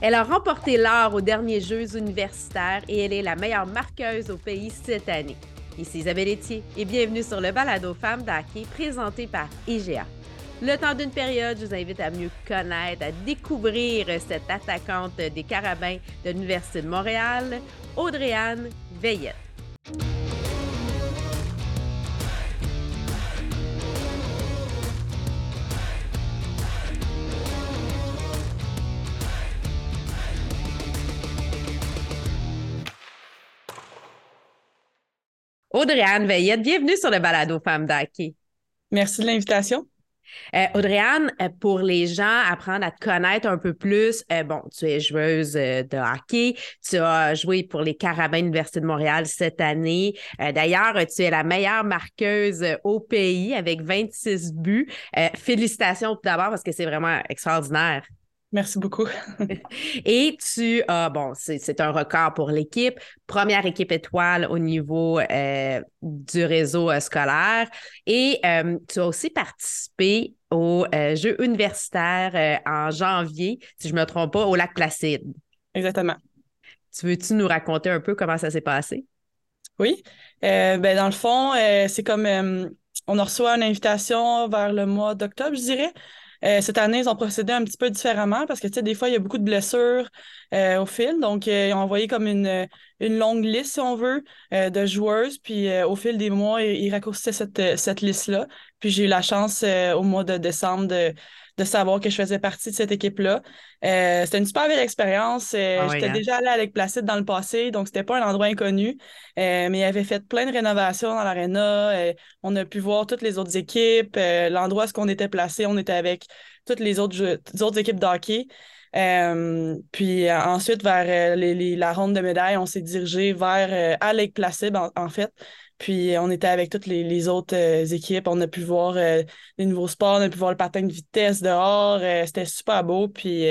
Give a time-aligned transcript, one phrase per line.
[0.00, 4.36] Elle a remporté l'or aux derniers Jeux universitaires et elle est la meilleure marqueuse au
[4.36, 5.36] pays cette année.
[5.78, 10.06] Ici Isabelle Etier et bienvenue sur le balado Femmes d'hockey présenté par IGA.
[10.62, 15.42] Le temps d'une période, je vous invite à mieux connaître, à découvrir cette attaquante des
[15.42, 17.60] Carabins de l'Université de Montréal,
[17.96, 18.70] Audrey-Anne
[19.00, 19.34] Veillette.
[35.74, 38.36] Audrey-Anne Veillette, bienvenue sur le balado Femmes d'hockey.
[38.92, 39.88] Merci de l'invitation.
[40.54, 44.62] Euh, Audrey-Anne, euh, pour les gens, apprendre à te connaître un peu plus, euh, bon,
[44.72, 49.60] tu es joueuse de hockey, tu as joué pour les Carabins Université de Montréal cette
[49.60, 50.14] année.
[50.38, 54.88] D'ailleurs, tu es la meilleure marqueuse au pays avec 26 buts.
[55.34, 58.04] félicitations tout d'abord parce que c'est vraiment extraordinaire.
[58.54, 59.08] Merci beaucoup.
[60.04, 65.82] Et tu as, bon, c'est un record pour l'équipe, première équipe étoile au niveau euh,
[66.00, 67.68] du réseau euh, scolaire.
[68.06, 74.06] Et euh, tu as aussi participé aux Jeux universitaires en janvier, si je ne me
[74.06, 75.24] trompe pas, au lac Placide.
[75.74, 76.14] Exactement.
[76.96, 79.04] Tu veux-tu nous raconter un peu comment ça s'est passé?
[79.80, 80.00] Oui.
[80.40, 81.54] ben, dans le fond,
[81.88, 82.70] c'est comme
[83.08, 85.92] on reçu une invitation vers le mois d'octobre, je dirais.
[86.44, 88.94] Euh, cette année, ils ont procédé un petit peu différemment parce que, tu sais, des
[88.94, 90.10] fois, il y a beaucoup de blessures
[90.54, 91.18] euh, au fil.
[91.20, 92.68] Donc, euh, ils ont envoyé comme une,
[93.00, 95.38] une longue liste, si on veut, de joueuses.
[95.38, 98.46] Puis, au fil des mois, ils, raccourcissaient cette, cette liste-là.
[98.80, 101.14] Puis, j'ai eu la chance au mois de décembre de
[101.56, 103.42] de savoir que je faisais partie de cette équipe-là.
[103.84, 105.54] Euh, c'était une super belle expérience.
[105.54, 106.12] Euh, ah j'étais hein?
[106.12, 108.98] déjà allée avec Placide dans le passé, donc c'était pas un endroit inconnu.
[109.38, 112.12] Euh, mais il avait fait plein de rénovations dans l'aréna.
[112.42, 114.16] on a pu voir toutes les autres équipes.
[114.16, 116.26] L'endroit où on était placé, on était avec
[116.66, 118.46] toutes les autres, autres équipes d'hockey.
[119.92, 125.08] Puis ensuite, vers la ronde de médailles, on s'est dirigé vers à Lake Placide, en
[125.08, 125.32] fait.
[125.78, 128.28] Puis on était avec toutes les, autres euh, équipes.
[128.28, 129.22] On a pu voir euh,
[129.58, 131.98] les nouveaux sports, on a pu voir le patin de vitesse dehors.
[132.00, 133.08] Euh, c'était super beau.
[133.08, 133.44] Puis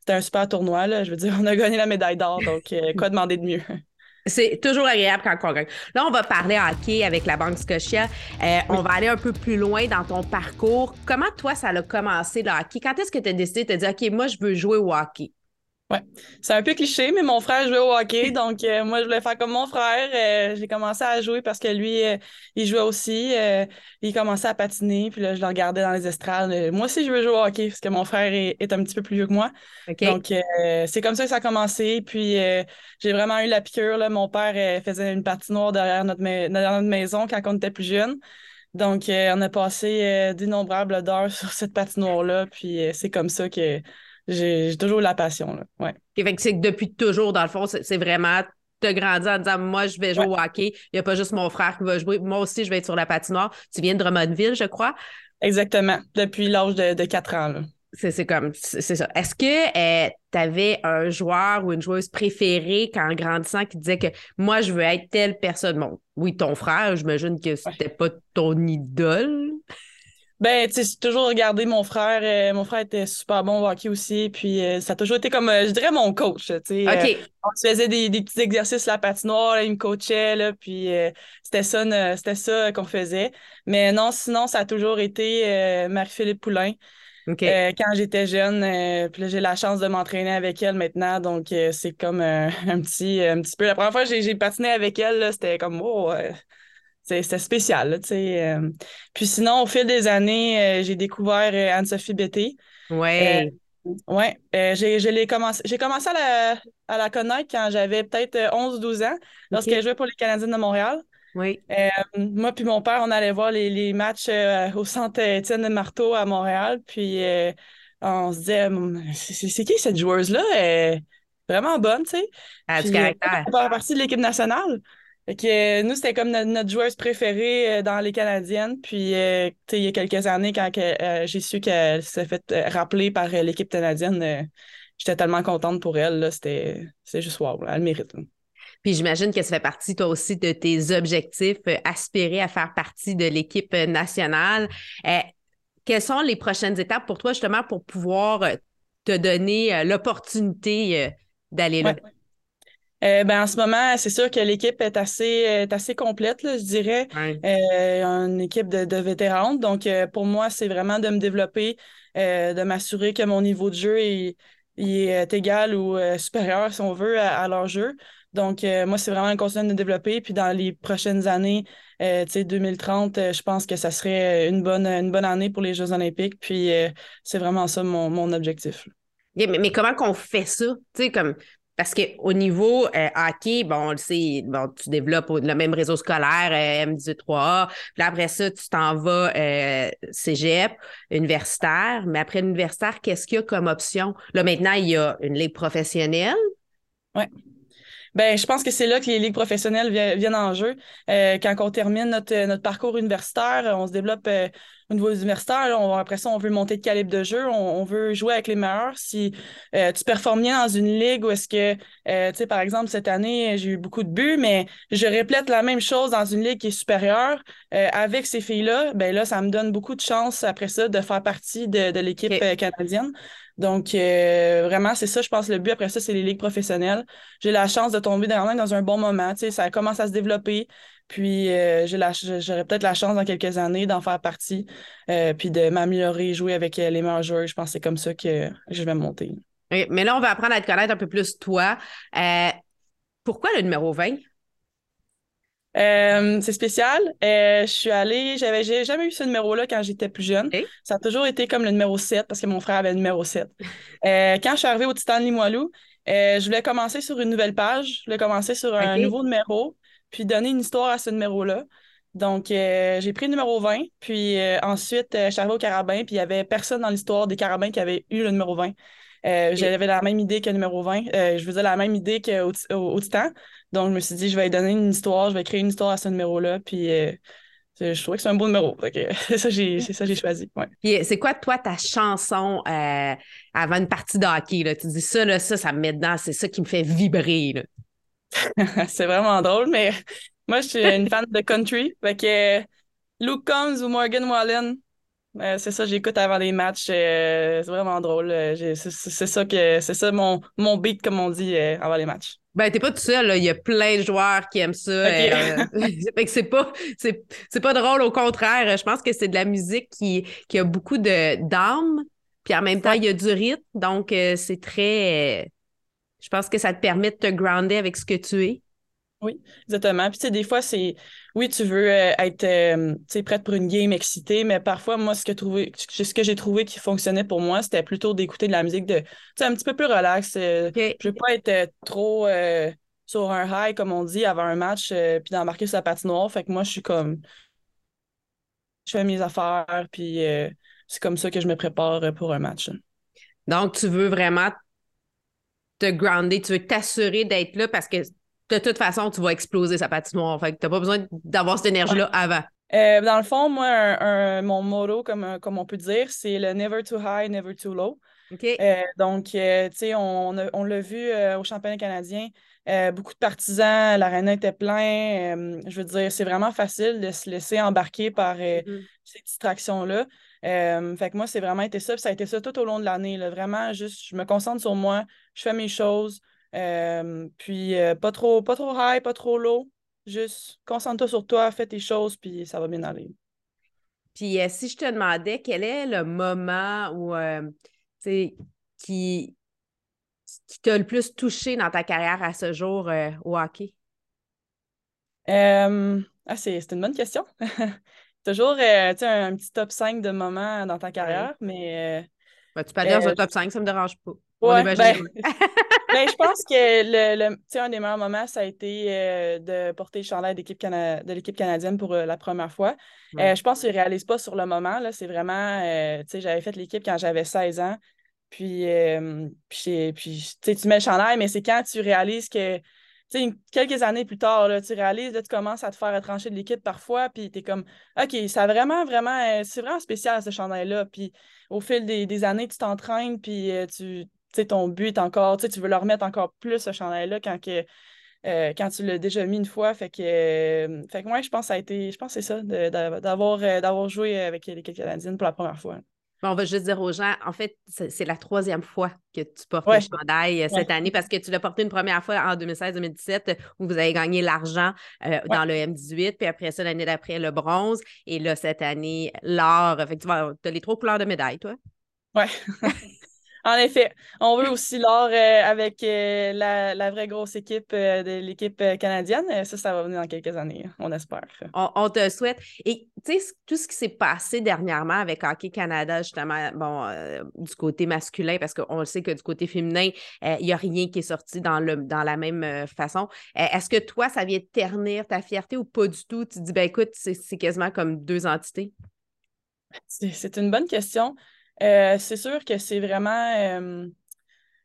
[0.00, 0.86] c'était un super tournoi.
[0.86, 1.04] Là.
[1.04, 2.40] Je veux dire, on a gagné la médaille d'or.
[2.44, 3.62] Donc, quoi demander de mieux?
[4.28, 5.66] C'est toujours agréable quand on gagne.
[5.94, 8.06] Là, on va parler hockey avec la Banque Scotia.
[8.68, 10.94] On va aller un peu plus loin dans ton parcours.
[11.04, 12.80] Comment, toi, ça a commencé le hockey?
[12.80, 14.94] Quand est-ce que tu as décidé de te dire, OK, moi, je veux jouer au
[14.94, 15.32] hockey?
[15.90, 16.02] Ouais,
[16.42, 19.22] c'est un peu cliché, mais mon frère jouait au hockey, donc euh, moi je voulais
[19.22, 20.10] faire comme mon frère.
[20.14, 22.18] Euh, j'ai commencé à jouer parce que lui, euh,
[22.56, 23.32] il jouait aussi.
[24.02, 26.50] il commençait à patiner, puis là je le regardais dans les estrades.
[26.72, 29.00] moi aussi je veux jouer au hockey parce que mon frère est, un petit peu
[29.00, 29.50] plus vieux que moi.
[30.02, 30.26] Donc
[30.86, 32.02] c'est comme ça que ça a commencé.
[32.02, 32.34] Puis
[33.00, 33.96] j'ai vraiment eu la piqûre.
[33.96, 34.10] Là.
[34.10, 38.18] Mon père faisait une patinoire derrière notre, derrière notre maison quand on était plus jeune.
[38.74, 43.80] Donc, on a passé d'innombrables heures sur cette patinoire-là, puis c'est comme ça que
[44.28, 45.54] j'ai toujours la passion.
[45.54, 45.64] Là.
[45.80, 45.94] Ouais.
[46.22, 48.42] fait que c'est que depuis toujours, dans le fond, c'est vraiment
[48.80, 51.32] te grandir en disant moi je vais jouer au hockey, il n'y a pas juste
[51.32, 53.52] mon frère qui va jouer, moi aussi je vais être sur la patinoire.
[53.74, 54.94] Tu viens de Drummondville, je crois.
[55.40, 57.62] Exactement, depuis l'âge de, de 4 ans.
[57.94, 59.08] C'est comme, c'est ça.
[59.14, 63.96] Est-ce que euh, tu avais un joueur ou une joueuse préférée quand grandissant qui disait
[63.96, 65.78] que moi, je veux être telle personne?
[65.78, 69.52] Bon, oui, ton frère, j'imagine que c'était pas ton idole.
[70.40, 72.20] Ben, tu sais, toujours regardé mon frère.
[72.22, 74.30] Euh, mon frère était super bon au hockey aussi.
[74.30, 76.46] Puis euh, ça a toujours été comme, euh, je dirais, mon coach.
[76.64, 79.60] Tu sais, on se faisait des, des, petits exercices sur la patinoire.
[79.62, 80.36] il me coachait.
[80.36, 80.90] Là, puis
[81.42, 83.32] c'était ça, c'était ça qu'on faisait.
[83.66, 86.72] Mais non, sinon, ça a toujours été Marie-Philippe Poulain.
[87.26, 91.18] quand j'étais jeune, puis là, j'ai la chance de m'entraîner avec elle maintenant.
[91.18, 92.50] Donc, c'est comme un,
[92.80, 93.66] petit, un petit peu.
[93.66, 96.12] La première fois que j'ai patiné avec elle, c'était comme, oh,
[97.08, 98.00] c'était spécial.
[98.12, 98.70] Euh.
[99.14, 102.56] Puis sinon, au fil des années, euh, j'ai découvert euh, Anne-Sophie Bété.
[102.90, 103.50] Oui.
[104.06, 109.16] ouais, j'ai commencé, commencé à la, à la connaître quand j'avais peut-être 11-12 ans,
[109.50, 111.02] lorsqu'elle jouait pour les Canadiens de Montréal.
[111.34, 111.60] Oui.
[112.16, 114.30] moi puis mon père, on allait voir les, les matchs
[114.74, 116.80] au centre Étienne de Marteau à Montréal.
[116.86, 117.22] Puis
[118.00, 121.00] on se disait, hum, c'est qui cette joueuse-là?
[121.48, 122.26] vraiment bonne, tu sais.
[122.66, 123.44] Elle a du caractère.
[123.46, 124.80] Elle fait partie de l'équipe nationale.
[125.28, 128.80] Fait que, euh, nous, c'était comme notre, joueuse préférée euh, dans les Canadiennes.
[128.80, 130.70] Puis, euh, il y a quelques années, quand
[131.26, 134.48] j'ai su qu'elle s'est fait rappeler par l'équipe canadienne,
[134.96, 136.30] j'étais tellement contente pour elle.
[136.32, 138.14] C'était juste wow, elle mérite.
[138.82, 143.14] Puis j'imagine que ça fait partie, toi aussi, de tes objectifs, aspirer à faire partie
[143.14, 144.70] de l'équipe nationale.
[145.84, 148.48] quelles sont les prochaines étapes pour toi, justement, pour pouvoir
[149.04, 151.10] te donner l'opportunité
[151.52, 151.96] d'aller là?
[153.04, 156.64] Euh, ben, en ce moment, c'est sûr que l'équipe est assez, est assez complète, je
[156.64, 157.08] dirais.
[157.16, 159.54] Euh, une équipe de, de vétérans.
[159.54, 161.76] Donc, euh, pour moi, c'est vraiment de me développer,
[162.16, 164.36] de m'assurer que mon niveau de jeu est,
[164.76, 167.94] il est égal ou supérieur, si on veut, à, leur jeu.
[168.32, 170.20] Donc, moi, c'est vraiment un continuer de développer.
[170.20, 171.64] Puis dans les prochaines années,
[172.00, 175.74] tu sais, 2030, je pense que ça serait une bonne, une bonne année pour les
[175.74, 176.40] Jeux olympiques.
[176.40, 176.70] Puis
[177.22, 178.88] c'est vraiment ça mon, mon objectif.
[179.36, 180.74] mais, mais, comment qu'on fait ça?
[180.94, 181.36] Tu sais, comme
[181.78, 185.94] parce qu'au niveau euh, hockey, bon, on le sait, bon, tu développes le même réseau
[185.94, 190.72] scolaire, euh, M18-3A, puis après ça, tu t'en vas euh, cégep,
[191.12, 194.14] universitaire, mais après l'universitaire, qu'est-ce qu'il y a comme option?
[194.34, 196.34] Là, maintenant, il y a une ligue professionnelle.
[197.14, 197.24] Oui.
[198.14, 200.74] Ben, je pense que c'est là que les ligues professionnelles viennent en jeu.
[201.08, 204.48] Euh, quand on termine notre, notre parcours universitaire, on se développe euh,
[204.90, 205.76] au niveau universitaire.
[205.80, 208.56] on, après ça, on veut monter de calibre de jeu, on, veut jouer avec les
[208.56, 208.96] meilleurs.
[208.96, 209.32] Si
[209.74, 213.08] euh, tu performes bien dans une ligue où est-ce que, tu sais, par exemple, cette
[213.08, 216.58] année, j'ai eu beaucoup de buts, mais je répète la même chose dans une ligue
[216.58, 220.68] qui est supérieure avec ces filles-là, ben là, ça me donne beaucoup de chance après
[220.68, 223.12] ça de faire partie de, de l'équipe canadienne.
[223.58, 227.04] Donc, euh, vraiment, c'est ça, je pense, le but après ça, c'est les ligues professionnelles.
[227.40, 229.32] J'ai la chance de tomber dans, dans un bon moment.
[229.32, 230.68] Tu sais, ça commence à se développer.
[231.08, 234.66] Puis, euh, j'aurai peut-être la chance dans quelques années d'en faire partie,
[235.10, 237.46] euh, puis de m'améliorer, jouer avec les meilleurs joueurs.
[237.46, 239.32] Je pense que c'est comme ça que je vais monter.
[239.70, 241.78] mais là, on va apprendre à te connaître un peu plus toi.
[243.24, 244.16] pourquoi le numéro 20?
[245.76, 247.00] Euh, c'est spécial.
[247.22, 250.50] Euh, je suis allée, j'avais j'ai jamais eu ce numéro-là quand j'étais plus jeune.
[250.82, 253.22] Ça a toujours été comme le numéro 7 parce que mon frère avait le numéro
[253.22, 253.48] 7.
[254.04, 255.70] Euh, quand je suis arrivée au Titan Limoilou,
[256.06, 259.76] je voulais commencer sur une nouvelle page, je voulais commencer sur un nouveau numéro,
[260.10, 261.64] puis donner une histoire à ce numéro-là.
[262.14, 266.18] Donc, j'ai pris le numéro 20, puis ensuite, je suis arrivée au Carabin, puis il
[266.18, 268.72] n'y avait personne dans l'histoire des Carabins qui avait eu le numéro 20.
[269.24, 271.02] J'avais la même idée que le numéro 20.
[271.12, 273.30] je faisais la même idée qu'au au Titan.
[273.72, 275.90] Donc, je me suis dit, je vais donner une histoire, je vais créer une histoire
[275.90, 276.58] à ce numéro-là.
[276.60, 277.12] Puis, euh,
[277.80, 278.76] je trouvais que c'est un beau numéro.
[279.28, 280.50] c'est ça j'ai ça j'ai choisi.
[280.82, 283.14] Puis, c'est quoi, toi, ta chanson euh,
[283.54, 284.62] avant une partie de hockey?
[284.64, 284.74] Là?
[284.74, 287.64] Tu dis ça, là, ça, ça me met dedans, c'est ça qui me fait vibrer.
[288.88, 289.92] c'est vraiment drôle, mais
[290.46, 291.94] moi, je suis une fan de country.
[292.02, 292.60] Fait que
[293.20, 294.76] Luke Combs ou Morgan Wallen,
[295.40, 296.86] euh, c'est ça, j'écoute avant les matchs.
[296.86, 298.30] c'est vraiment drôle.
[298.56, 302.38] c'est ça que c'est ça mon, mon beat, comme on dit, avant les matchs.
[302.58, 304.90] Ben, t'es pas tout seul, il y a plein de joueurs qui aiment ça.
[304.90, 305.64] Euh,
[306.26, 308.76] c'est pas, c'est, pas drôle, au contraire.
[308.76, 312.02] Je pense que c'est de la musique qui, qui a beaucoup de, d'âme,
[312.42, 313.62] puis en même temps, il y a du rythme.
[313.74, 315.52] Donc, euh, c'est très.
[316.18, 318.62] Euh, je pense que ça te permet de te grounder avec ce que tu es.
[319.20, 320.08] Oui, exactement.
[320.10, 320.94] Puis, tu sais, des fois, c'est.
[321.34, 325.24] Oui, tu veux euh, être euh, prête pour une game excitée, mais parfois, moi, ce
[325.24, 328.62] que, trouvé, ce que j'ai trouvé qui fonctionnait pour moi, c'était plutôt d'écouter de la
[328.62, 329.02] musique de.
[329.40, 330.36] un petit peu plus relax.
[330.36, 332.28] Euh, je veux pas être trop
[333.06, 336.30] sur un high, comme on dit, avant un match, puis d'embarquer sur la patinoire.
[336.30, 337.20] Fait que moi, je suis comme.
[338.86, 340.20] Je fais mes affaires, puis
[340.86, 342.70] c'est comme ça que je me prépare pour un match.
[343.48, 344.50] Donc, tu veux vraiment
[345.78, 347.98] te grounder, tu veux t'assurer d'être là parce que
[348.50, 350.40] de toute façon, tu vas exploser sa patinoire.
[350.40, 352.42] Fait que t'as pas besoin d'avoir cette énergie-là avant.
[352.72, 356.82] Euh, dans le fond, moi, mon motto, comme, comme on peut dire, c'est le never
[356.82, 357.98] too high, never too low.
[358.60, 362.28] Euh, donc, euh, tu sais, on, on l'a vu au championnat canadien,
[362.92, 365.60] beaucoup de partisans, l'aréna était plein.
[365.66, 368.86] je veux dire, c'est vraiment facile de se laisser embarquer par mm-hmm.
[369.04, 370.06] ces distractions-là.
[370.42, 371.94] fait que moi, c'est vraiment été ça.
[371.94, 373.18] Puis ça a été ça tout au long de l'année.
[373.18, 375.04] Vraiment, juste, je me concentre sur moi,
[375.34, 376.20] je fais mes choses.
[376.54, 379.70] Euh, puis euh, pas trop, pas trop high, pas trop low.
[380.06, 383.10] Juste concentre-toi sur toi, fais tes choses, puis ça va bien aller.
[384.14, 387.14] Puis euh, si je te demandais quel est le moment où
[388.02, 388.36] qui,
[388.76, 389.34] qui
[390.62, 392.90] t'a le plus touché dans ta carrière à ce jour
[393.24, 393.74] au hockey?
[395.26, 397.24] Ah, c'est une bonne question.
[398.24, 402.08] Toujours un, un, petit top 5 de moments dans ta carrière, mais.
[402.54, 404.12] Ben, tu peux aller dans un top 5, ça ne me dérange pas.
[404.40, 404.76] Ouais, ben,
[405.92, 406.54] ben, je pense que
[406.84, 410.60] le, le un des meilleurs moments, ça a été euh, de porter le chandail d'équipe
[410.60, 412.76] de l'équipe canadienne pour euh, la première fois.
[413.18, 414.80] Euh, je pense qu'ils ne réalisent pas sur le moment.
[414.92, 415.60] C'est vraiment,
[416.02, 417.76] tu sais, j'avais fait l'équipe quand j'avais 16 ans.
[418.30, 418.66] Puis,
[419.48, 422.60] puis, puis tu mets le chandail, mais c'est quand tu réalises que
[423.08, 426.28] sais, quelques années plus tard, là, tu réalises, là, tu commences à te faire trancher
[426.28, 427.64] de l'équipe parfois, puis tu es comme,
[427.98, 430.84] OK, ça vraiment, vraiment, c'est vraiment spécial ce chandail-là.
[430.84, 431.12] Puis
[431.48, 434.06] au fil des, des années, tu t'entraînes, puis tu,
[434.48, 437.64] ton but est encore, tu veux leur remettre encore plus ce chandail-là quand, que,
[438.26, 439.74] euh, quand tu l'as déjà mis une fois.
[439.74, 442.22] Fait que, euh, fait que moi, je pense que ça a été, je pense c'est
[442.22, 445.78] ça, d'avoir, euh, d'avoir joué avec l'équipe canadienne pour la première fois.
[446.22, 449.66] on va juste dire aux gens, en fait, c'est la troisième fois que tu portes
[449.66, 453.66] le chandail cette année parce que tu l'as porté une première fois en 2016-2017 où
[453.66, 458.18] vous avez gagné l'argent dans le M18, puis après ça, l'année d'après, le bronze, et
[458.18, 459.78] là, cette année, l'or.
[459.86, 461.54] Fait que tu as les trois couleurs de médaille, toi?
[462.14, 462.26] Ouais.
[463.44, 468.02] En effet, on veut aussi l'or euh, avec euh, la, la, vraie grosse équipe euh,
[468.02, 469.44] de l'équipe canadienne.
[469.44, 471.26] Ça, ça va venir dans quelques années, on espère.
[471.54, 472.38] On, te souhaite.
[472.64, 476.86] Et tu sais, tout ce qui s'est passé dernièrement avec Hockey Canada, justement, bon,
[477.36, 479.90] du côté masculin, parce qu'on le sait que du côté féminin,
[480.22, 483.08] il n'y a rien qui est sorti dans, le, dans la même façon.
[483.34, 486.24] Est-ce que toi, ça vient ternir ta fierté ou pas du tout?
[486.24, 488.72] Tu te dis, ben écoute, c'est quasiment comme deux entités?
[489.86, 491.14] C'est une bonne question.
[491.62, 493.34] Euh, c'est sûr que c'est vraiment.
[493.36, 493.86] Euh,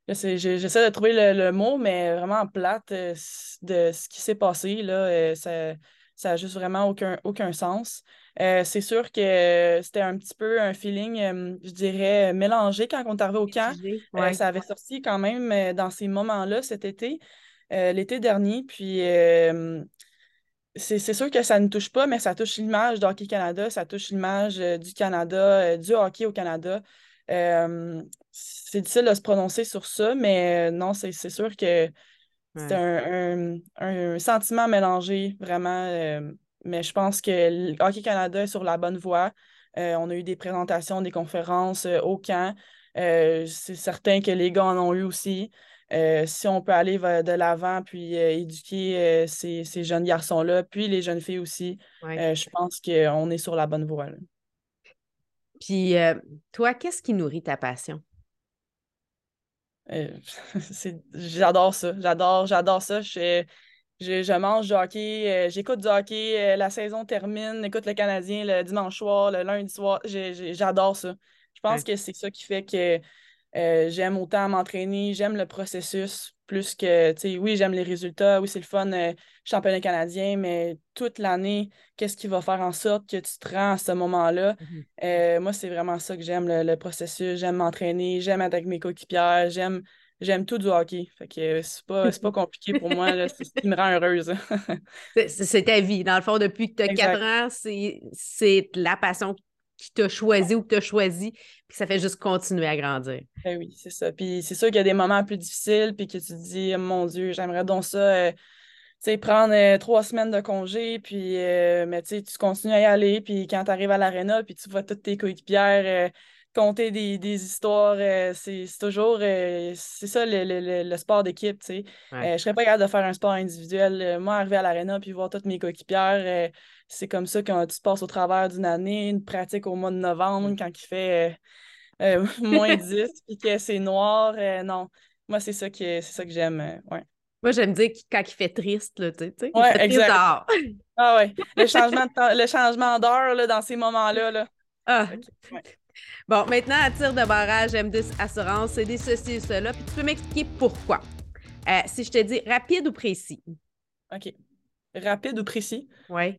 [0.07, 3.13] j'essaie de trouver le, mot, mais vraiment plate euh,
[3.61, 4.81] de ce qui s'est passé.
[4.81, 8.03] Là, ça n'a juste vraiment aucun, aucun sens.
[8.37, 11.17] c'est sûr que c'était un petit peu un feeling,
[11.63, 13.73] je dirais, mélangé quand on est arrivé au camp.
[14.33, 17.19] ça avait sorti quand même dans ces moments-là cet été,
[17.71, 18.63] l'été dernier.
[18.63, 19.01] Puis
[20.75, 24.09] c'est sûr que ça ne touche pas, mais ça touche l'image d'Hockey Canada, ça touche
[24.09, 26.81] l'image euh, du Canada, euh, du hockey au Canada.
[27.29, 28.01] Euh,
[28.31, 31.89] c'est difficile de se prononcer sur ça, mais non, c'est sûr que
[32.55, 35.87] c'est un, sentiment mélangé, vraiment.
[36.65, 39.31] mais je pense que Hockey Canada est sur la bonne voie.
[39.75, 42.55] on a eu des présentations, des conférences au camp.
[42.95, 45.51] c'est certain que les gars en ont eu aussi.
[45.93, 50.87] Euh, si on peut aller de l'avant puis euh, éduquer euh, ces, jeunes garçons-là, puis
[50.87, 54.07] les jeunes filles aussi, je pense qu'on est sur la bonne voie.
[55.59, 55.93] Puis
[56.51, 58.01] toi, qu'est-ce qui nourrit ta passion?
[61.13, 61.93] j'adore ça.
[61.99, 63.01] J'adore, j'adore ça.
[63.01, 63.43] Je,
[63.99, 68.97] je, mange du hockey, j'écoute du hockey, la saison termine, écoute le Canadien le dimanche
[68.97, 69.99] soir, le lundi soir.
[70.05, 71.15] J'adore ça.
[71.53, 72.99] Je pense que c'est ça qui fait que
[73.55, 78.41] euh, j'aime autant m'entraîner, j'aime le processus plus que, tu sais, oui, j'aime les résultats,
[78.41, 82.71] oui, c'est le fun, euh, championnat canadien, mais toute l'année, qu'est-ce qui va faire en
[82.71, 84.55] sorte que tu te rends à ce moment-là?
[84.59, 84.83] Mhm.
[85.03, 87.39] Euh, moi, c'est vraiment ça que j'aime, le, processus.
[87.39, 89.83] J'aime m'entraîner, j'aime être avec mes coéquipières, j'aime,
[90.19, 91.07] j'aime tout du hockey.
[91.17, 94.33] Fait que c'est pas, pas compliqué pour moi, c'est ce qui me rend heureuse.
[95.27, 96.03] c'est ta vie.
[96.03, 99.35] Dans le fond, depuis que tu as quatre ans, c'est la passion
[99.83, 103.21] qui t'a choisi ou que tu as choisi, puis ça fait juste continuer à grandir.
[103.43, 104.11] Ben oui, c'est ça.
[104.11, 106.75] Puis c'est sûr qu'il y a des moments plus difficiles, puis que tu te dis,
[106.77, 108.37] mon Dieu, j'aimerais donc ça, euh, tu
[108.99, 112.85] sais, prendre euh, trois semaines de congé, puis, euh, mais tu tu continues à y
[112.85, 116.11] aller, puis quand tu arrives à l'aréna, puis tu vois toutes tes coéquipières
[116.53, 117.97] compter des, histoires,
[118.35, 121.83] c'est toujours, c'est ça le, sport d'équipe, tu sais.
[122.11, 124.19] je serais pas capable de faire un sport individuel.
[124.19, 126.51] moi, arriver à l'aréna, puis voir toutes mes coéquipières,
[126.93, 129.97] c'est comme ça quand tu passes au travers d'une année, une pratique au mois de
[129.97, 130.55] novembre, mm.
[130.57, 131.37] quand il fait
[132.01, 134.35] euh, euh, moins 10, puis que c'est noir.
[134.37, 134.89] Euh, non,
[135.27, 136.81] moi, c'est ça, que, ça que j'aime.
[136.91, 137.03] ouais.
[137.41, 139.51] Moi, j'aime dire quand il fait triste, là, tu sais.
[139.53, 140.11] Ouais, exact.
[140.95, 144.31] Ah ouais, le changement, le changement d'heure dans ces moments-là.
[144.31, 144.47] Là.
[144.85, 145.09] Ah.
[146.27, 149.73] Bon, maintenant, à tir de barrage, M10 Assurance, c'est des ceci et cela.
[149.73, 151.01] Puis tu peux m'expliquer pourquoi.
[151.87, 153.43] si je te dis rapide ou précis?
[154.11, 154.33] OK.
[154.95, 155.87] Rapide ou précis?
[156.09, 156.37] Oui.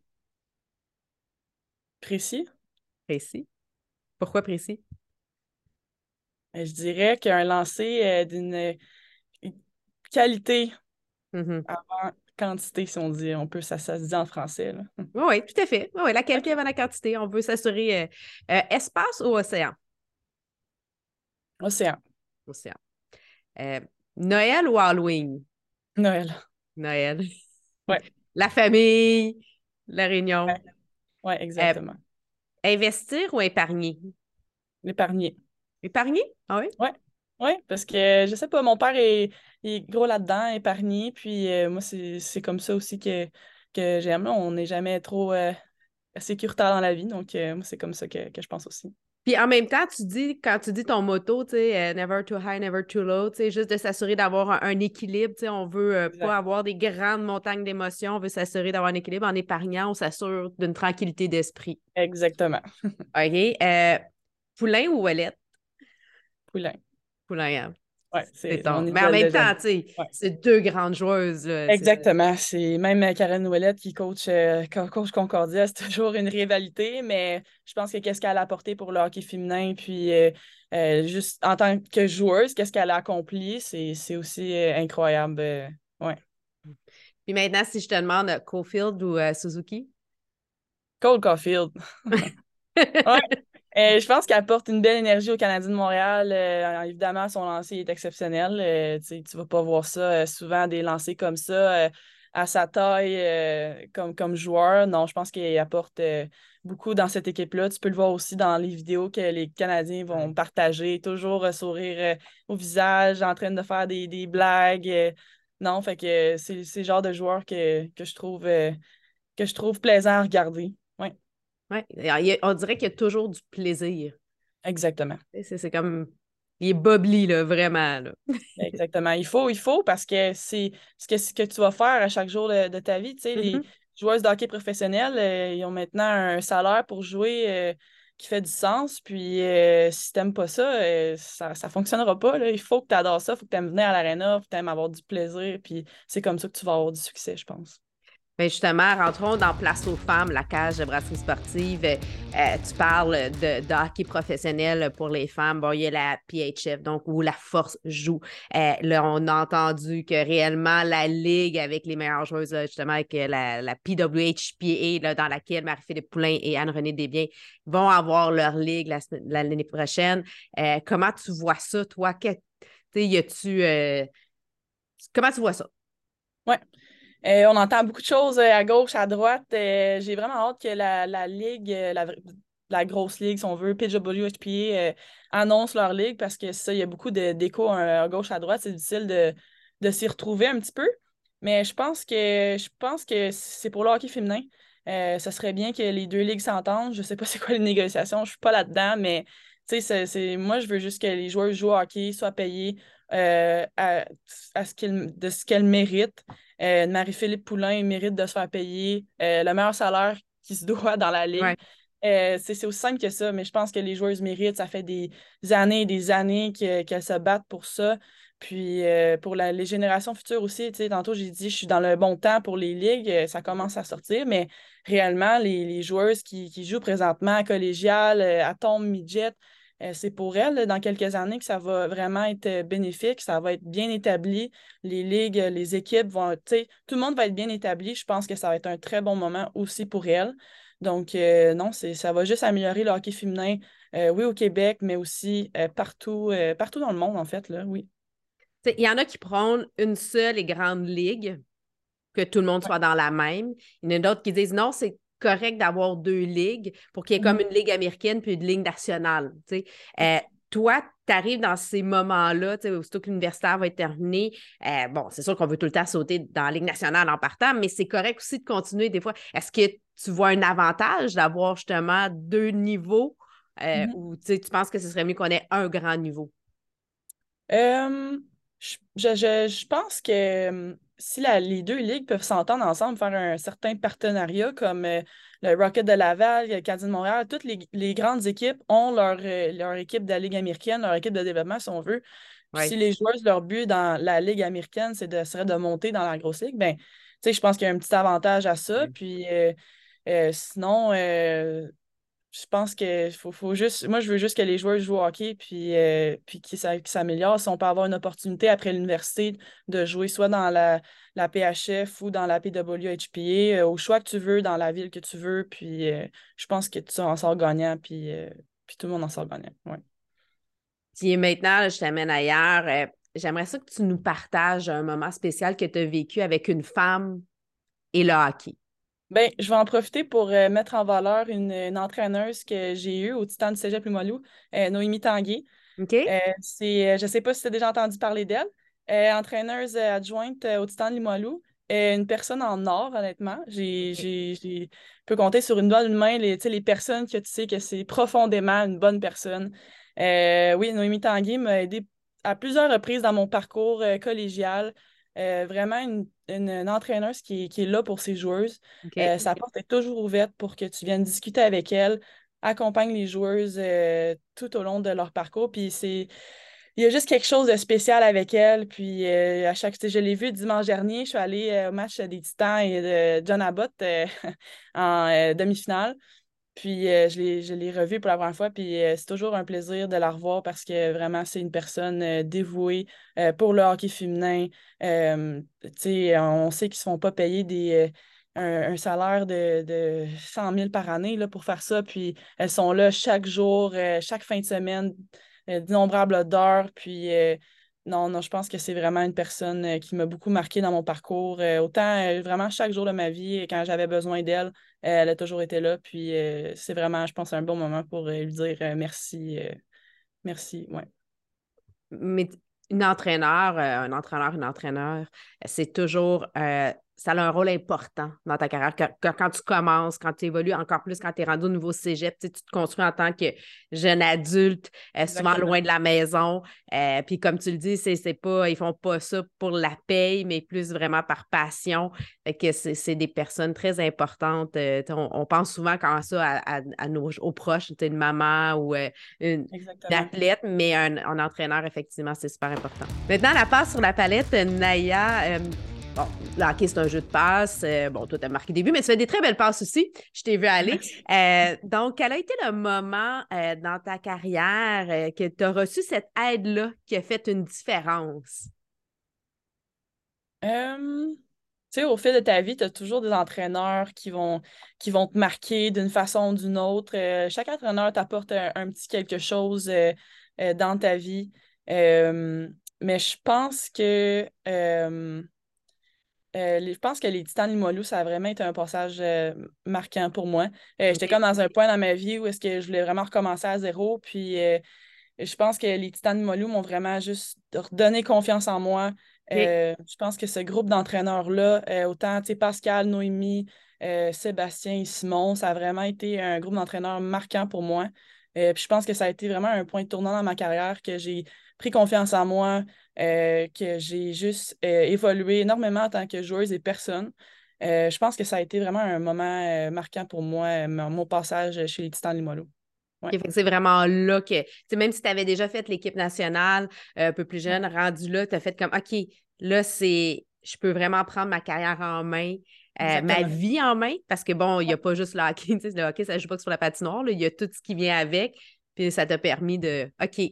[2.01, 2.47] Précis?
[3.07, 3.47] Précis.
[4.19, 4.81] Pourquoi précis?
[6.55, 8.73] Euh, je dirais qu'un lancer euh, d'une euh,
[10.09, 10.71] qualité
[11.33, 11.63] mm-hmm.
[11.67, 13.33] avant quantité, si on dit.
[13.35, 14.73] On peut, ça, ça se dit en français.
[14.73, 14.81] Là.
[14.97, 15.91] Oui, oui, tout à fait.
[15.95, 17.17] Oui, la qualité avant la quantité.
[17.17, 18.09] On veut s'assurer
[18.47, 19.71] espace ou océan?
[21.61, 21.97] Océan.
[22.47, 22.75] Océan.
[24.15, 25.43] Noël ou Halloween?
[25.97, 26.33] Noël.
[26.75, 27.25] Noël.
[27.87, 27.97] Oui.
[28.37, 29.37] La famille,
[29.87, 30.47] la réunion.
[31.23, 31.93] Oui, exactement.
[32.65, 33.97] Euh, investir ou épargner?
[34.83, 35.37] Épargner.
[35.81, 36.23] Épargner?
[36.49, 36.67] Ah oui?
[36.79, 36.89] Oui.
[37.39, 39.29] Oui, parce que je sais pas, mon père est,
[39.89, 43.25] gros là-dedans, épargné, puis euh, moi, c'est comme ça aussi que,
[43.73, 44.27] que j'aime.
[44.27, 45.53] On n'est jamais trop euh,
[46.17, 48.93] sécuritaire dans la vie, donc moi, c'est comme ça que, que je pense aussi.
[49.25, 52.23] Puis en même temps, tu dis, quand tu dis ton motto, tu sais, euh, never
[52.23, 55.49] too high, never too low, tu sais, juste de s'assurer d'avoir un, équilibre, tu sais,
[55.49, 59.25] on veut euh, pas avoir des grandes montagnes d'émotions, on veut s'assurer d'avoir un équilibre.
[59.25, 61.79] En épargnant, on s'assure d'une tranquillité d'esprit.
[61.95, 62.61] Exactement.
[62.83, 63.57] OK.
[63.63, 63.97] Euh,
[64.59, 65.39] poulain ou Ouellette?
[66.51, 66.75] Poulain.
[67.25, 67.73] Poulain, hein?
[68.33, 69.53] C'est Mais en même temps,
[70.11, 71.47] c'est deux grandes joueuses.
[71.47, 72.35] Exactement.
[72.37, 77.73] C'est même Karen Ouellette qui coach, euh, coach Concordia, c'est toujours une rivalité, mais je
[77.73, 80.31] pense que qu'est-ce qu'elle a apporté pour le hockey féminin, puis euh,
[80.73, 85.41] euh, juste en tant que joueuse, qu'est-ce qu'elle a accompli, c'est aussi incroyable.
[85.99, 86.15] ouais.
[87.25, 89.89] Puis maintenant, si je te demande Caulfield ou Suzuki?
[90.99, 91.71] Cole Caulfield.
[92.75, 93.45] ouais.
[93.77, 96.31] Euh, je pense qu'elle apporte une belle énergie au Canadien de Montréal.
[96.31, 98.57] Euh, évidemment, son lancer est exceptionnel.
[98.61, 101.89] Euh, tu ne vas pas voir ça souvent, des lancers comme ça,
[102.31, 104.87] à sa taille comme, comme joueur.
[104.87, 106.01] Non, je pense qu'il apporte
[106.63, 107.69] beaucoup dans cette équipe-là.
[107.69, 112.17] Tu peux le voir aussi dans les vidéos que les Canadiens vont partager, toujours sourire
[112.47, 115.13] au visage, en train de faire des, des blagues.
[115.59, 119.81] non, fait que c'est le genre de joueur que, que je trouve que je trouve
[119.81, 120.73] plaisant à regarder.
[120.97, 121.09] Oui.
[121.71, 121.85] Ouais.
[122.43, 124.13] On dirait qu'il y a toujours du plaisir.
[124.63, 125.17] Exactement.
[125.43, 126.07] C'est comme.
[126.61, 127.99] Il est bubbly, là, vraiment.
[127.99, 128.13] Là.
[128.59, 129.11] Exactement.
[129.11, 132.47] Il faut, il faut parce que c'est ce que, tu vas faire à chaque jour
[132.47, 133.15] de, ta vie.
[133.15, 133.63] Tu sais, Les mm-hmm.
[133.99, 137.73] joueuses de hockey professionnels, euh, ils ont maintenant un salaire pour jouer euh,
[138.17, 139.01] qui fait du sens.
[139.01, 142.37] Puis euh, si tu n'aimes pas ça, ça ne fonctionnera pas.
[142.37, 142.49] Là.
[142.49, 144.39] Il faut que tu adores ça, il faut que tu aimes venir à l'aréna, il
[144.39, 145.59] faut que tu aimes avoir du plaisir.
[145.61, 147.81] Puis c'est comme ça que tu vas avoir du succès, je pense.
[148.37, 151.85] Bien justement, rentrons dans Place aux femmes, la cage de brasserie sportive.
[151.85, 155.61] Euh, tu parles de, hockey professionnel pour les femmes.
[155.61, 158.19] Bon, il y a la PHF, donc où la force joue.
[158.53, 163.13] Euh, là, on a entendu que réellement la ligue avec les meilleures joueuses, justement avec
[163.13, 167.27] la, PWHPA, dans laquelle Marie-Philippe Poulain et Anne-Renée Desbiens
[167.65, 168.93] vont avoir leur ligue
[169.27, 170.25] l'année prochaine.
[170.59, 172.13] Euh, comment tu vois ça, toi?
[172.13, 172.27] Que,
[172.95, 173.63] y a-tu.
[175.13, 175.69] comment tu vois ça?
[176.45, 176.59] Ouais.
[177.25, 179.45] Euh, on entend beaucoup de choses euh, à gauche, à droite.
[179.53, 181.75] Euh, j'ai vraiment hâte que la, ligue,
[182.69, 184.93] la, grosse ligue, si on veut, PWHPA,
[185.31, 188.61] annonce leur ligue parce que ça, il y a beaucoup d'échos à gauche, à droite.
[188.61, 189.07] C'est difficile
[189.81, 190.87] de, s'y retrouver un petit peu.
[191.41, 192.57] Mais je pense que
[193.05, 194.41] que c'est pour le hockey féminin.
[194.85, 196.93] ça serait bien que les deux ligues s'entendent.
[196.93, 199.25] Je ne sais pas c'est quoi les négociations, je ne suis pas là-dedans, mais
[199.65, 202.77] c'est, moi, je veux juste que les joueurs jouent au hockey, soient payés
[203.09, 204.05] à,
[204.63, 206.23] ce de ce qu'elles méritent.
[206.61, 210.97] Euh, Marie-Philippe Poulain mérite de se faire payer euh, le meilleur salaire qui se doit
[210.97, 211.55] dans la ligue.
[212.03, 214.57] Euh, c'est aussi simple que ça, mais je pense que les joueuses méritent.
[214.57, 215.09] Ça fait des
[215.51, 217.97] années et des années qu'elles se battent pour ça.
[218.37, 218.83] Puis
[219.21, 222.57] pour les générations futures aussi, tantôt j'ai dit je suis dans le bon temps pour
[222.57, 224.49] les ligues, ça commence à sortir, mais
[224.85, 229.31] réellement, les, joueuses qui, qui, jouent présentement à collégial, à tombe midget,
[229.81, 233.39] euh, c'est pour elle, dans quelques années, que ça va vraiment être euh, bénéfique, ça
[233.39, 234.51] va être bien établi.
[234.83, 237.95] Les ligues, les équipes vont, tu sais, tout le monde va être bien établi.
[237.95, 240.33] Je pense que ça va être un très bon moment aussi pour elle.
[240.81, 243.57] Donc, euh, non, ça va juste améliorer le hockey féminin,
[243.93, 247.87] oui, au Québec, mais aussi partout, partout dans le monde, en fait, là, oui.
[248.65, 251.39] Il y en a qui prennent une seule et grande ligue,
[252.13, 253.53] que tout le monde soit dans la même.
[253.83, 257.15] Il y en a d'autres qui disent non, c'est correct d'avoir deux ligues pour qu'il
[257.15, 257.47] y ait comme mm-hmm.
[257.49, 259.33] une ligue américaine puis une ligue nationale.
[259.51, 260.19] Euh,
[260.51, 264.31] toi, tu arrives dans ces moments-là, aussitôt que l'universitaire va être terminé,
[264.65, 267.17] euh, bon, c'est sûr qu'on veut tout le temps sauter dans la Ligue nationale en
[267.17, 269.13] partant, mais c'est correct aussi de continuer des fois.
[269.33, 269.67] Est-ce que
[270.01, 273.17] tu vois un avantage d'avoir justement deux niveaux
[273.61, 273.93] euh, mm-hmm.
[273.95, 276.31] ou tu penses que ce serait mieux qu'on ait un grand niveau?
[277.49, 284.53] je, je, pense que si les deux ligues peuvent s'entendre ensemble, faire un certain partenariat
[284.53, 285.01] comme euh,
[285.41, 289.51] le Rocket de Laval, le Canadien de Montréal, toutes les, grandes équipes ont leur, euh,
[289.51, 292.01] leur équipe de la Ligue américaine, leur équipe de développement, si on veut.
[292.55, 296.09] Si les joueurs, leur but dans la Ligue américaine, c'est de, serait de monter dans
[296.09, 296.77] la grosse ligue, ben,
[297.25, 298.87] je pense qu'il y a un petit avantage à ça.
[298.87, 300.91] Puis euh, sinon,
[302.35, 303.87] je pense que faut, faut, juste.
[303.87, 307.39] Moi, je veux juste que les joueurs jouent au hockey puis, euh, puis qu'ils s'améliorent.
[307.39, 309.37] Si on peut avoir une opportunité après l'université
[309.69, 310.81] de jouer soit dans la,
[311.15, 314.89] la PHF ou dans la PWHPA, euh, au choix que tu veux, dans la ville
[314.89, 315.47] que tu veux.
[315.49, 318.11] Puis euh, je pense que tu en sors gagnant, puis,
[318.67, 319.53] puis tout le monde en sort gagnant.
[319.65, 319.79] Ouais.
[320.97, 322.89] Puis maintenant, je t'amène ailleurs.
[323.15, 326.63] J'aimerais ça que tu nous partages un moment spécial que tu as vécu avec une
[326.63, 327.21] femme
[327.93, 328.57] et le hockey.
[329.11, 333.13] Ben, je vais en profiter pour euh, mettre en valeur une, entraîneuse que j'ai eue
[333.13, 334.21] au Titan du Cégep Limoilou,
[334.55, 335.43] euh, Noémie Tanguay.
[335.77, 335.93] OK.
[335.93, 338.47] Euh, c'est, je ne sais pas si tu as déjà entendu parler d'elle.
[338.89, 341.41] entraîneuse adjointe au Titan de Limoilou.
[341.69, 343.37] une personne en or, honnêtement.
[343.45, 344.69] J'ai, j'ai,
[345.05, 348.63] peux compter sur une d'une main les, les personnes que tu sais que c'est profondément
[348.65, 349.51] une bonne personne.
[349.97, 351.85] oui, Noémie Tanguay m'a aidé
[352.23, 354.73] à plusieurs reprises dans mon parcours collégial.
[355.15, 358.59] vraiment une une, entraîneuse qui, est là pour ses joueuses.
[358.97, 361.99] Euh, sa porte est toujours ouverte pour que tu viennes discuter avec elle,
[362.41, 365.51] accompagne les joueuses euh, tout au long de leur parcours.
[365.51, 366.07] Puis c'est.
[366.77, 368.67] Il y a juste quelque chose de spécial avec elle.
[368.67, 372.19] Puis euh, à chaque je l'ai vue dimanche dernier, je suis allée au match des
[372.19, 372.81] Titans et
[373.21, 373.71] de John Abbott
[374.75, 375.95] en demi-finale.
[376.55, 379.89] Puis euh, je l'ai revue pour la première fois, puis euh, c'est toujours un plaisir
[379.89, 382.87] de la revoir parce que vraiment, c'est une personne euh, dévouée
[383.37, 384.47] pour le hockey féminin.
[384.81, 385.41] on
[385.71, 387.91] sait qu'ils ne se font pas payer des,
[388.35, 392.71] un, salaire de, de 100 000 par année là, pour faire ça, puis elles sont
[392.71, 394.93] là chaque jour, chaque fin de semaine,
[395.47, 397.09] d'innombrables d'heures, puis
[397.85, 400.83] non, non, je pense que c'est vraiment une personne qui m'a beaucoup marqué dans mon
[400.83, 401.39] parcours.
[401.61, 404.51] autant vraiment chaque jour de ma vie, quand j'avais besoin d'elle,
[404.87, 405.77] elle a toujours été là.
[405.77, 406.11] Puis
[406.55, 409.39] c'est vraiment, je pense, un bon moment pour lui dire merci.
[410.23, 410.85] merci, ouais.
[411.91, 412.29] Mais
[412.69, 415.07] une entraîneur, un entraîneur, une entraîneur,
[415.45, 416.27] c'est toujours
[416.95, 418.73] ça a un rôle important dans ta carrière.
[419.01, 422.17] Quand, tu commences, quand tu évolues encore plus, quand tu es rendu au nouveau cégep,
[422.19, 423.25] tu te construis en tant que
[423.71, 426.41] jeune adulte, euh, souvent loin de la maison.
[426.73, 429.77] Euh, puis comme tu le dis, c'est, c'est pas, ils font pas ça pour la
[429.87, 431.91] paye, mais plus vraiment par passion.
[432.25, 434.55] Fait que c'est, des personnes très importantes.
[434.55, 438.73] Euh, on, pense souvent quand ça à, nos aux proches, une maman ou
[439.19, 439.45] une,
[439.89, 442.85] athlète, mais un, un, entraîneur, effectivement, c'est super important.
[443.09, 445.39] Maintenant, la passe sur la palette, Naya
[445.95, 447.61] Bon, le hockey, c'est un jeu de passe.
[447.63, 449.61] Euh, bon, toi, tu as marqué des buts, mais tu fais des très belles passes
[449.61, 449.93] aussi.
[450.11, 450.77] Je t'ai vu aller.
[451.09, 455.81] Euh, donc, quel a été le moment euh, dans ta carrière que tu as reçu
[455.83, 458.49] cette aide-là qui a fait une différence?
[460.41, 460.49] tu
[461.71, 464.41] sais, au fil de ta vie, tu as toujours des entraîneurs qui vont,
[464.77, 466.91] qui vont te marquer d'une façon ou d'une autre.
[467.29, 469.71] chaque entraîneur t'apporte un, petit quelque chose
[470.37, 471.31] dans ta vie.
[471.67, 474.29] mais je pense que
[476.35, 479.33] euh, je pense que les Titans Limoilou, ça a vraiment été un passage euh,
[479.65, 480.47] marquant pour moi.
[480.81, 483.03] Euh, j'étais comme dans un point dans ma vie où est-ce que je voulais vraiment
[483.03, 483.99] recommencer à zéro.
[483.99, 484.35] Puis
[485.17, 488.91] je pense que les Titans Limoilou m'ont vraiment juste redonné confiance en moi.
[489.31, 493.45] je pense que ce groupe d'entraîneurs-là, autant Pascal, Noémie,
[494.11, 497.87] Sébastien et Simon, ça a vraiment été un groupe d'entraîneurs marquant pour moi.
[498.33, 500.97] puis je pense que ça a été vraiment un point tournant dans ma carrière, que
[500.97, 501.23] j'ai
[501.57, 502.63] pris confiance en moi,
[502.97, 507.11] euh, que j'ai juste euh, évolué énormément en tant que joueuse et personne.
[507.61, 511.65] Euh, je pense que ça a été vraiment un moment marquant pour moi, mon, passage
[511.67, 512.47] chez les Titans Limoilou.
[513.01, 513.11] Ouais.
[513.29, 514.43] c'est vraiment là que,
[514.75, 518.33] même si tu avais déjà fait l'équipe nationale un peu plus jeune, rendu là, tu
[518.33, 518.97] as fait comme, OK,
[519.41, 522.35] là, c'est, je peux vraiment prendre ma carrière en main.
[522.79, 525.83] ma vie en main, parce que bon, il n'y a pas juste le hockey, le
[525.83, 527.75] hockey, ça ne joue pas que sur la patinoire, il y a tout ce qui
[527.75, 528.35] vient avec,
[528.73, 530.31] puis ça t'a permis de, OK,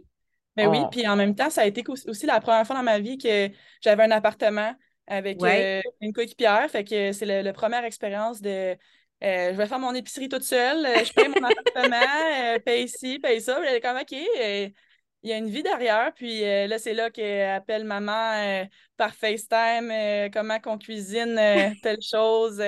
[0.55, 2.99] mais oui, puis en même temps, ça a été aussi la première fois dans ma
[2.99, 3.49] vie que
[3.81, 4.73] j'avais un appartement
[5.07, 6.69] avec euh, une coéquipière.
[6.69, 8.75] Fait que c'est la première expérience de
[9.23, 13.19] euh, je vais faire mon épicerie toute seule, euh, je paye mon appartement, paye ici,
[13.19, 13.59] paye ça.
[13.65, 16.13] Elle est comme OK, il y a une vie derrière.
[16.13, 21.35] Puis là, c'est là qu'elle appelle maman par FaceTime, comment qu'on cuisine
[21.81, 22.61] telle chose.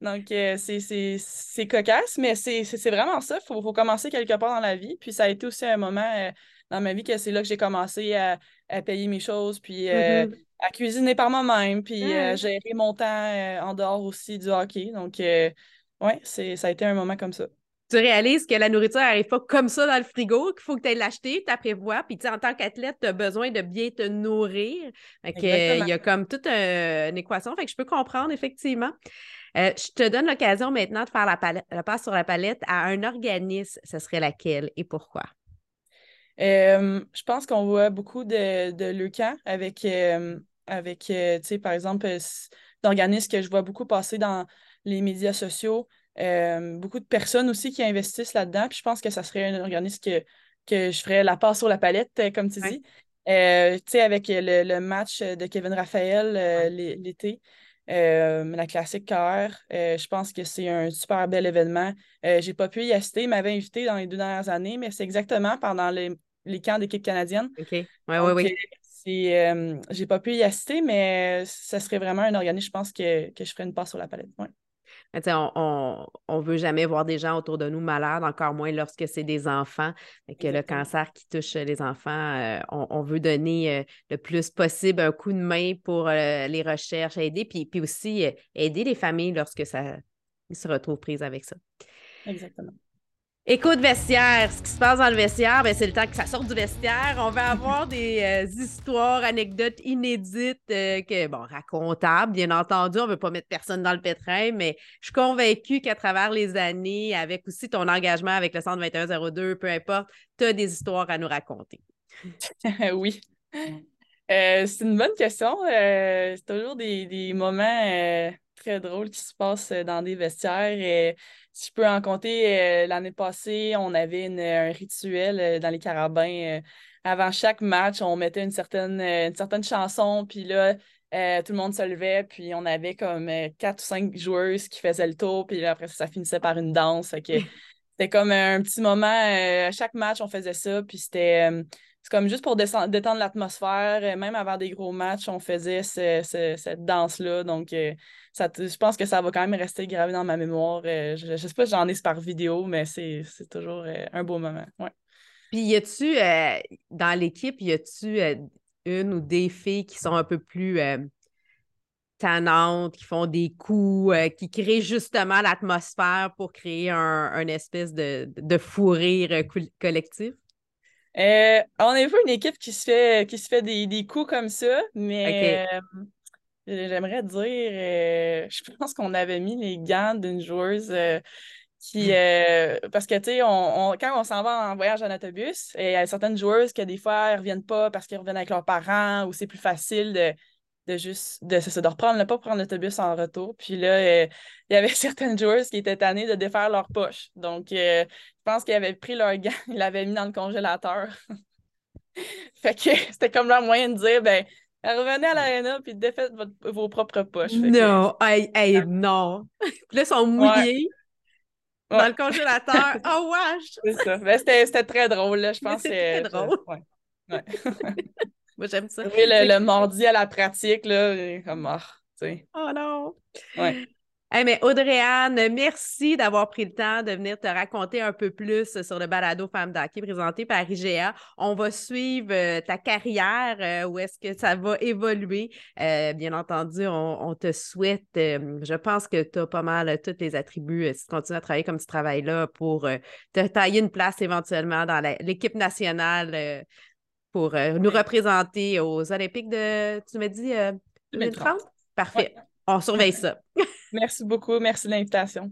[0.00, 3.38] donc, c'est cocasse, mais c'est vraiment ça.
[3.42, 4.96] Il faut, faut, commencer quelque part dans la vie.
[4.98, 6.32] Puis ça a été aussi un moment
[6.72, 8.38] dans ma vie que c'est là que j'ai commencé à,
[8.82, 10.44] payer mes choses, puis euh, mm-hmm.
[10.60, 14.90] à cuisiner par moi-même, puis euh, gérer mon temps euh, en dehors aussi du hockey.
[14.94, 17.46] Donc, ouais, ça a été un moment comme ça
[17.90, 20.80] tu réalises que la nourriture n'arrive pas comme ça dans le frigo, qu'il faut que
[20.80, 22.02] tu ailles l'acheter, tu prévois.
[22.04, 24.90] Puis, en tant qu'athlète, tu as besoin de bien te nourrir.
[25.22, 27.54] il y a comme toute une équation.
[27.54, 28.92] Fait que je peux comprendre, effectivement.
[29.54, 33.02] je te donne l'occasion maintenant de faire la, la passe sur la palette à un
[33.02, 33.78] organisme.
[33.84, 35.24] Ce serait laquelle et pourquoi?
[36.40, 41.58] Euh, je pense qu'on voit beaucoup de, de Leucan avec, euh, avec euh, tu sais,
[41.58, 42.08] par exemple,
[42.82, 44.46] d'organismes que je vois beaucoup passer dans
[44.84, 45.88] les médias sociaux.
[46.16, 48.68] beaucoup de personnes aussi qui investissent là-dedans.
[48.68, 50.24] Puis je pense que ça serait un organisme que,
[50.66, 52.82] que je ferais la passe sur la palette, comme tu dis.
[52.82, 53.32] tu
[53.86, 57.40] sais, avec le, match de Kevin Raphaël l'été.
[57.86, 61.92] La classique KR, je pense que c'est un super bel événement.
[62.22, 65.04] j'ai pas pu y assister, il m'avait invité dans les deux dernières années, mais c'est
[65.04, 66.10] exactement pendant les,
[66.44, 67.48] les camps d'équipe canadienne.
[67.58, 67.68] OK.
[67.72, 68.56] Oui, oui, oui.
[69.06, 73.30] Euh, j'ai pas pu y assister, mais ça serait vraiment un organisme, je pense, que,
[73.30, 74.28] que je ferais une passe sur la palette.
[74.38, 74.48] Ouais.
[75.14, 79.24] On, on, veut jamais voir des gens autour de nous malades, encore moins lorsque c'est
[79.24, 79.92] des enfants.
[80.40, 85.00] que le cancer qui touche les enfants, euh, on, veut donner euh, le plus possible
[85.00, 89.66] un coup de main pour les recherches, aider, puis, puis aussi aider les familles lorsque
[89.66, 89.98] ça
[90.50, 91.56] se retrouvent prises avec ça.
[92.26, 92.72] Exactement.
[93.44, 96.26] Écoute vestiaire, ce qui se passe dans le vestiaire, ben, c'est le temps que ça
[96.26, 97.16] sorte du vestiaire.
[97.18, 103.00] On va avoir des euh, histoires, anecdotes inédites, euh, que, bon, racontables, bien entendu.
[103.00, 106.30] On ne veut pas mettre personne dans le pétrin, mais je suis convaincue qu'à travers
[106.30, 110.06] les années, avec aussi ton engagement avec le Centre 2102, peu importe,
[110.38, 111.80] tu as des histoires à nous raconter.
[112.94, 113.20] oui.
[114.30, 115.58] Euh, c'est une bonne question.
[115.66, 118.30] c'est toujours des, des moments
[118.62, 120.78] très drôles qui se passent dans des vestiaires.
[120.78, 121.16] Et
[121.52, 125.78] si je peux en compter, euh, l'année passée, on avait un rituel euh, dans les
[125.78, 126.58] carabins.
[126.58, 126.60] Euh,
[127.04, 131.74] avant chaque match, on mettait une certaine, une certaine chanson, puis là, tout le monde
[131.74, 135.64] se levait, puis on avait comme quatre ou cinq joueuses qui faisaient le tour, puis
[135.66, 137.08] après ça, finissait par une danse.
[137.26, 139.06] c'était comme un petit moment.
[139.08, 141.50] à chaque match, on faisait ça, puis c'était
[142.02, 144.00] c'est comme juste pour détendre l'atmosphère.
[144.02, 147.44] Euh, même avant des gros matchs, on faisait cette danse-là.
[147.44, 147.94] Donc, euh,
[148.32, 150.82] ça, je pense que ça va quand même rester gravé dans ma mémoire.
[150.84, 154.38] Euh, je ne sais pas si j'en ai par vidéo, mais c'est toujours un beau
[154.38, 154.66] moment.
[154.80, 154.90] Ouais.
[155.52, 156.16] Puis, y a-tu,
[156.90, 158.18] dans l'équipe, y a-tu
[158.84, 160.80] une ou des filles qui sont un peu plus
[162.18, 168.58] tannantes, qui font des coups, qui créent justement l'atmosphère pour créer un, espèce de, de
[168.58, 169.44] fou rire
[169.78, 170.32] collectif?
[171.18, 174.48] Euh, on est pas une équipe qui se fait, qui se fait des, coups comme
[174.48, 175.80] ça, mais euh,
[176.66, 180.92] j'aimerais dire, euh, je pense qu'on avait mis les gants d'une joueuse
[181.78, 182.10] qui.
[182.12, 182.88] Hmm.
[182.90, 185.96] parce que, tu sais, on, quand on s'en va en voyage en autobus, il y
[185.96, 189.26] a certaines joueuses que des fois, elles reviennent pas parce qu'elles reviennent avec leurs parents
[189.26, 190.32] ou c'est plus facile de
[190.86, 193.56] de juste de, de reprendre le pas prendre l'autobus en retour.
[193.56, 194.26] Puis là, euh,
[194.68, 197.28] il y avait certaines joueuses qui étaient tannées de défaire leur poche.
[197.36, 201.08] Donc, euh, je pense qu'ils avaient pris leur gant, ils l'avaient mis dans le congélateur.
[202.62, 204.44] fait que c'était comme leur moyen de dire ben
[204.84, 207.52] revenez à l'aréna puis défaites vos propres poches.
[207.52, 209.46] non, hey, non.
[209.60, 210.88] puis là, ils sont mouillés.
[211.88, 212.96] Dans le congélateur.
[213.04, 213.78] Oh, wesh!
[213.84, 214.16] C'est ça.
[214.16, 215.52] Ben, c'était très drôle, là.
[215.52, 216.56] Je pense que c'est très drôle.
[216.66, 217.42] Ouais.
[218.62, 219.02] Moi, j'aime ça.
[219.02, 223.12] Oui, le, le, mardi à la pratique, là, comme, oh, oh non!
[223.58, 223.88] Ouais.
[224.34, 228.80] Hey, mais Audrey-Anne, merci d'avoir pris le temps de venir te raconter un peu plus
[228.80, 231.14] sur le balado Femme d'Hockey présenté par IGA.
[231.36, 235.50] On va suivre euh, ta carrière, euh, où est-ce que ça va évoluer.
[235.78, 240.34] Euh, bien entendu, on, te souhaite, je pense que tu as pas mal tous les
[240.34, 242.88] attributs si tu continues à travailler comme tu travailles là pour
[243.34, 246.64] te tailler une place éventuellement dans l'équipe nationale
[247.32, 250.52] pour euh, nous représenter aux Olympiques de, tu m'as dit,
[251.12, 251.46] 2030?
[251.46, 251.64] Euh,
[251.94, 252.34] Parfait.
[252.66, 253.40] On surveille ça.
[253.92, 254.58] Merci beaucoup.
[254.60, 255.50] Merci de l'invitation.